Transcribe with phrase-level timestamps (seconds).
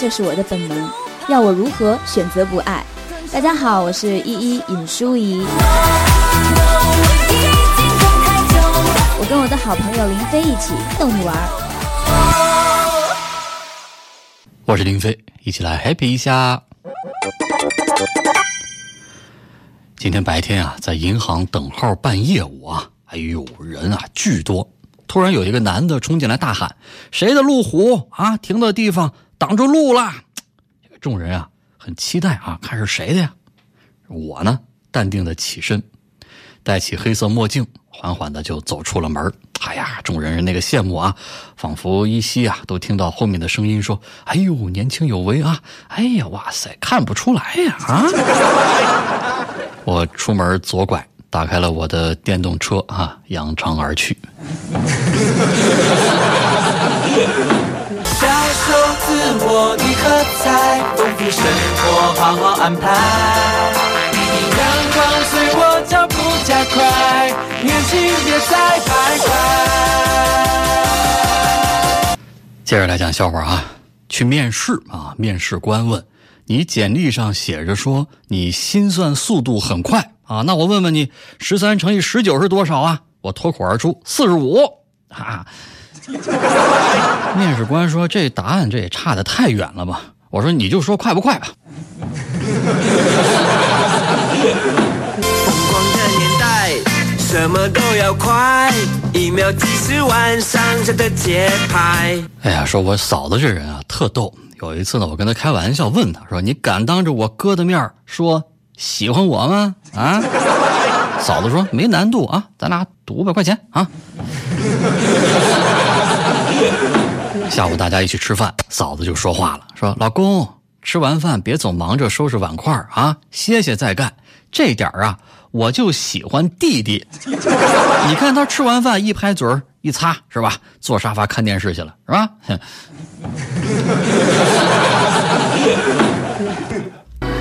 [0.00, 0.90] 就是我的本能，
[1.28, 2.82] 要我如何选择不爱？
[3.30, 5.44] 大家好，我是依依尹淑怡。
[9.18, 11.36] 我跟我的好朋友林飞一起逗你玩。
[14.64, 16.62] 我是林飞，一起来 happy 一下。
[19.98, 24.66] 今天白天啊，在银行等号办业务啊，哎呦，人啊巨多。
[25.06, 26.74] 突然有一个男的冲进来大喊
[27.12, 28.38] ：“谁的路虎啊？
[28.38, 30.12] 停的地方挡住路了！”
[30.84, 31.48] 这个众人啊
[31.78, 33.32] 很期待啊，看是谁的呀？
[34.06, 35.82] 我呢，淡定的起身，
[36.62, 41.16] 戴起黑色墨镜，缓缓的就走出了门哎呀，众人那个羡慕啊，
[41.56, 45.62] 仿佛依稀啊都听到后面的声音说：“哎呦，年轻有为啊！
[45.88, 48.04] 哎呀，哇塞，看不出来呀啊！”
[49.86, 54.18] 我出门左拐，打开了我的电动车啊，扬长而去。
[59.30, 60.10] 享受自我的喝
[60.42, 61.40] 彩，丰富生
[61.76, 61.84] 活，
[62.20, 62.82] 好好安排。
[64.58, 64.60] 阳
[64.92, 66.14] 光随我脚步
[66.44, 67.30] 加快，
[67.62, 69.30] 年轻别再徘徊。
[72.64, 73.64] 接着来讲笑话啊，
[74.08, 76.04] 去面试啊，面试官问
[76.46, 83.02] 你简历上写着说你心算速度很快啊，那我问问你，十三乘以十九是多少啊？
[83.20, 84.58] 我脱口而出四十五
[85.08, 85.46] 啊。
[87.38, 90.00] 面试官说这答案这也差的太远了吧？
[90.30, 91.48] 我说你就说快不快吧。
[95.44, 96.72] 疯狂的年代，
[97.18, 98.72] 什么都要快，
[99.12, 102.16] 一秒几十万上下的节拍。
[102.42, 104.32] 哎呀，说我嫂子这人啊，特逗。
[104.60, 108.44] 有一次呢，我跟她开玩笑，问她说：“你敢当着我哥的面说
[108.76, 110.22] 喜欢我吗？”啊，
[111.18, 113.88] 嫂子说：“没难度啊，咱俩赌五百块钱啊。”
[117.50, 120.48] 下午大家一起吃饭，嫂子就说话了，说：“老公。”
[120.82, 124.10] 吃完饭别总忙着收拾碗筷啊，歇歇再干。
[124.50, 125.18] 这点啊，
[125.50, 127.06] 我就喜欢弟弟。
[128.08, 130.54] 你看他吃完饭一拍嘴儿一擦，是吧？
[130.80, 132.30] 坐沙发看电视去了，是吧？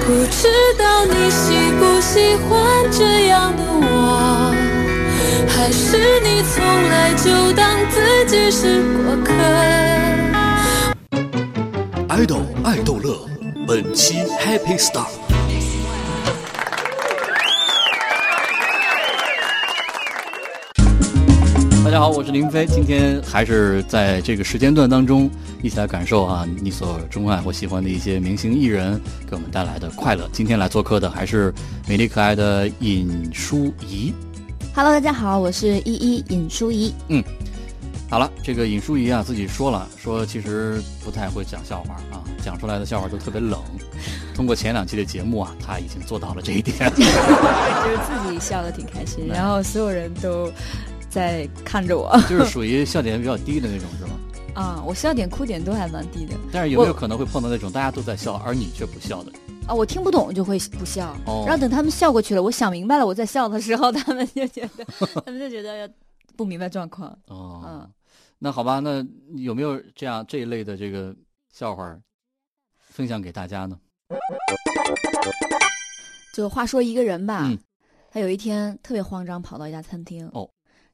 [0.06, 3.99] 不知道你喜不喜欢这样的我，
[5.62, 9.34] 还是你从来就当自己是过客？
[12.08, 13.28] 爱豆爱豆乐，
[13.68, 15.06] 本期 Happy Star。
[21.84, 25.30] 大家好，我是林飞，今天还是在这个时间段当中，
[25.62, 28.98] 一起来感受啊你所钟爱或喜欢的一些明星艺人
[29.30, 30.26] 给我们带来的快乐。
[30.32, 31.54] 今天来做客的还是
[31.86, 34.14] 美丽可爱的尹淑怡。
[34.76, 36.94] Hello，大家好，我是依依尹淑怡。
[37.08, 37.24] 嗯。
[38.10, 43.60] 好了，这个尹淑怡啊自己说了，说其实不太会讲笑话啊，讲出来的笑话都特别冷。
[44.34, 50.52] 通过前两期的节目啊，他已经做到了这一点， 就是自己笑的挺开心，然后所有人都
[51.10, 54.12] 在看着我，就是属于笑点比较低的那种，是吗？
[54.56, 56.36] 啊，我笑点哭点都还蛮低的。
[56.52, 59.32] 但是有没有可能会碰到那种大家都在笑，而你却不笑的？
[59.68, 61.16] 啊，我听不懂就会不笑，
[61.46, 64.86] 然后等他们笑过去了，我想明白了我在笑的时候， 他们就觉得，
[65.26, 65.92] 他们就觉得
[66.36, 67.10] 不明白状况。
[67.28, 67.92] 哦，嗯。
[68.40, 69.06] 那好吧，那
[69.36, 71.14] 有没有这样这一类的这个
[71.52, 71.98] 笑话
[72.78, 73.78] 分享给大家呢？
[76.34, 77.52] 就话说一个人吧，
[78.12, 80.50] 他有一天特别慌张，跑到一家餐厅，哦，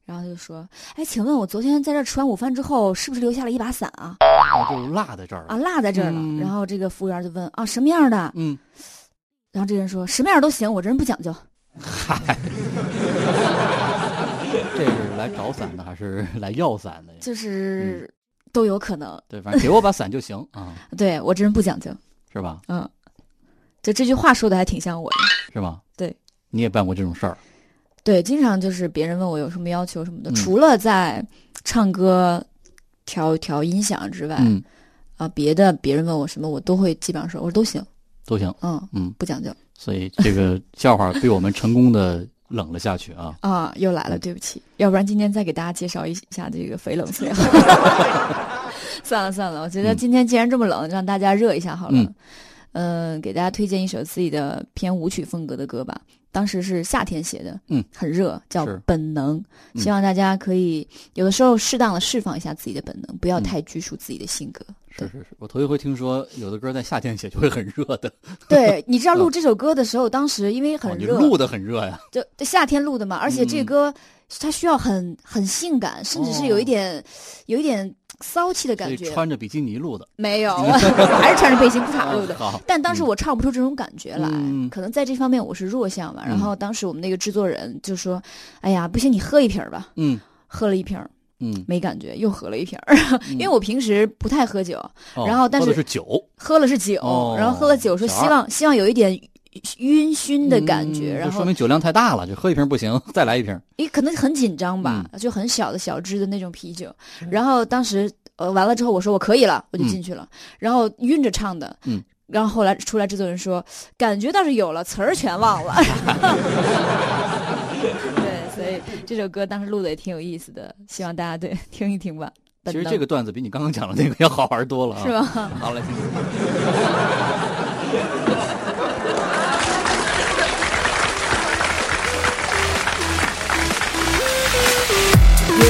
[0.06, 4.18] 然后他就说：“哎，请问我昨天在这吃完午饭之后，是不是留下了一把伞啊？”
[4.70, 6.22] 就落在这儿了啊，落在这儿了。
[6.40, 8.58] 然后这个服务员就问：“啊，什么样的？”嗯，
[9.52, 11.36] 然后这人说：“什么样都行，我这人不讲究。”
[11.78, 12.16] 嗨。
[14.78, 17.20] 这是来找伞的还是来要伞的呀？
[17.22, 18.14] 就是
[18.54, 19.22] 都有可能。
[19.28, 20.74] 对，反正给我把伞就行啊。
[20.98, 21.92] 对我这人不讲究，
[22.32, 22.62] 是吧？
[22.68, 22.88] 嗯，
[23.82, 25.18] 就这句话说的还挺像我的，
[25.54, 25.82] 是吗？
[25.98, 26.16] 对，
[26.50, 27.38] 你也办过这种事儿？
[28.06, 31.22] 对，经常就是别人问我有什么要求什么的，除了在
[31.66, 32.42] 唱歌、
[33.06, 34.42] 调调音响之外，
[35.18, 37.84] 啊，别的别人问我什么，我都会基本上说，我说都行，
[38.26, 38.54] 都行。
[38.62, 39.52] 嗯嗯，不讲究。
[39.78, 42.26] 所以这个笑话被我们成功的。
[42.48, 43.36] 冷了下去啊！
[43.42, 47.28] 啊，又来了，对不起，要不然今天再给大家介绍一下这个翡冷翠。
[49.04, 51.98] 算了算了，我觉得今天既然这么冷，让大家热一下好了。
[51.98, 52.14] 嗯，
[53.22, 56.00] 给大家推荐一首自己的偏舞曲风格的歌吧。
[56.32, 59.42] 当时是夏天写的，嗯，很热，叫《本能》。
[59.82, 64.66] 希望大家可以有的时候适当的释放一下自己的本能，不要太拘束自己的性格。
[64.90, 68.12] 是是是，我头一回听说有的歌在夏天写就会很热的。
[68.50, 71.98] 对，你知道录这首歌的时候，当时因为很热，录的很热呀。
[72.12, 73.94] 就夏天录的嘛，而且这歌
[74.40, 77.02] 它需要很很性感，甚至是有一点
[77.46, 79.06] 有一点骚气的感觉。
[79.12, 80.08] 穿着比基尼录的。
[80.16, 80.72] 没有，我
[81.22, 82.36] 还是穿着背心裤衩录的。
[82.68, 84.70] 但当时我唱不出这种感觉来，嗯。
[84.70, 86.24] 可能在这方面我是弱项吧。
[86.26, 88.22] 然后当时我们那个制作人就说
[88.62, 89.90] ：“哎呀，不行，你喝一瓶吧。
[89.96, 90.98] 嗯”喝了一瓶
[91.42, 92.96] 嗯，没感觉，又喝了一瓶儿，
[93.32, 94.78] 因为我平时不太喝酒，
[95.16, 96.06] 哦然后但是是酒，
[96.38, 99.20] 喝了是酒，哦然后喝了酒说希望希望有一点
[99.78, 103.60] 晕醺的感觉，嗯然后就说明酒量太大了，就喝一瓶不行， 再来一瓶。
[103.78, 106.94] 诶可能很紧张吧，嗯就很小的小支的那种啤酒。
[107.30, 110.28] 然后当时呃完了之后，我说我可以了，我就进去了。
[110.60, 112.04] 然后晕着唱的，嗯。
[112.28, 113.64] 然后后来出来制作人说，
[114.00, 115.76] 感觉倒是有了，词儿全忘了。
[118.16, 122.32] 对，所以这首歌当时录的也挺有意思的，希望大家对听一听吧。
[122.66, 125.04] 其实这个段子比你刚刚讲的那个要好玩多了啊！
[125.06, 125.12] 是？
[125.14, 125.22] 吧？
[125.60, 126.04] 好，来听听。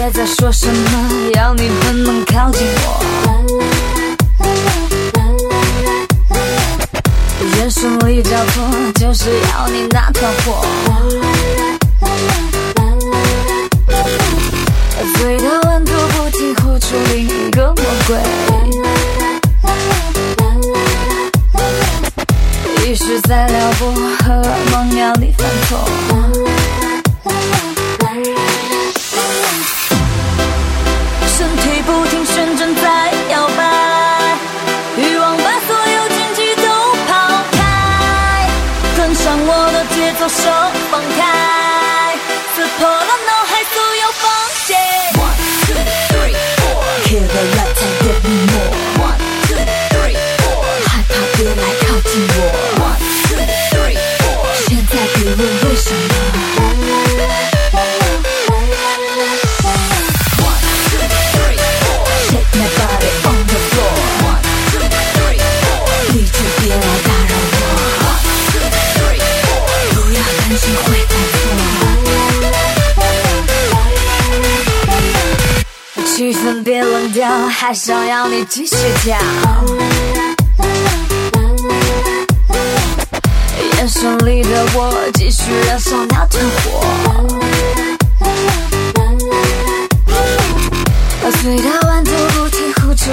[0.05, 3.03] 别再说什么，要你本能靠近我。
[7.57, 8.63] 眼神里交错，
[8.99, 10.63] 就是要你那团火。
[15.17, 18.15] 醉到温度不停呼出另一个魔鬼。
[22.85, 23.91] 意识在撩拨，
[24.23, 25.79] 荷尔蒙要你犯错。
[39.05, 40.49] 跟上我的节奏，手
[40.89, 42.17] 放开，
[42.55, 43.44] 撕破了脑
[76.15, 79.17] 气氛别冷掉，还想要你继续跳。
[83.73, 86.85] 眼神里的我，继续燃烧那团火。
[91.43, 93.11] 醉到晚都不停呼出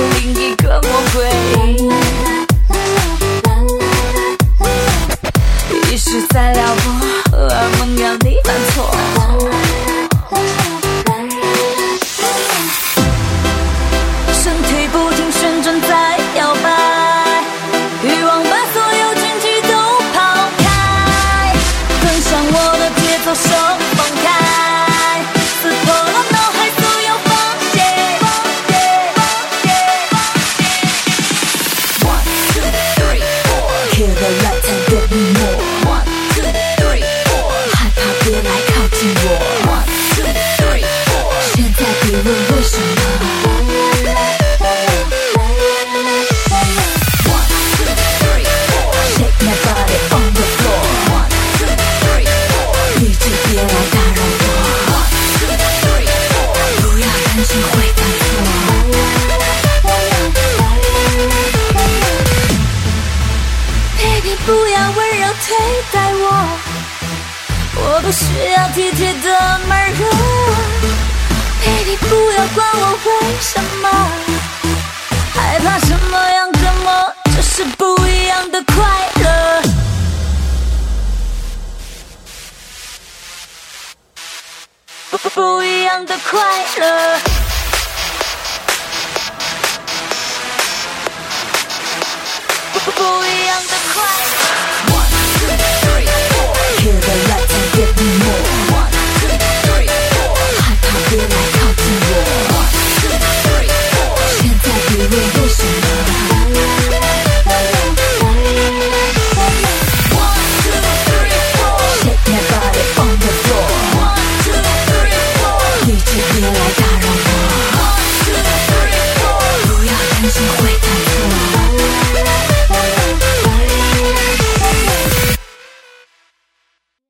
[68.75, 70.07] 体贴的温柔。
[71.63, 73.11] Baby，不要管我为
[73.41, 73.85] 什么，
[75.35, 78.75] 害怕什么样折磨，这是不一样的快
[79.23, 79.63] 乐。
[85.11, 86.41] 不不不一样的快
[86.79, 87.19] 乐。
[92.73, 93.63] 不不不一样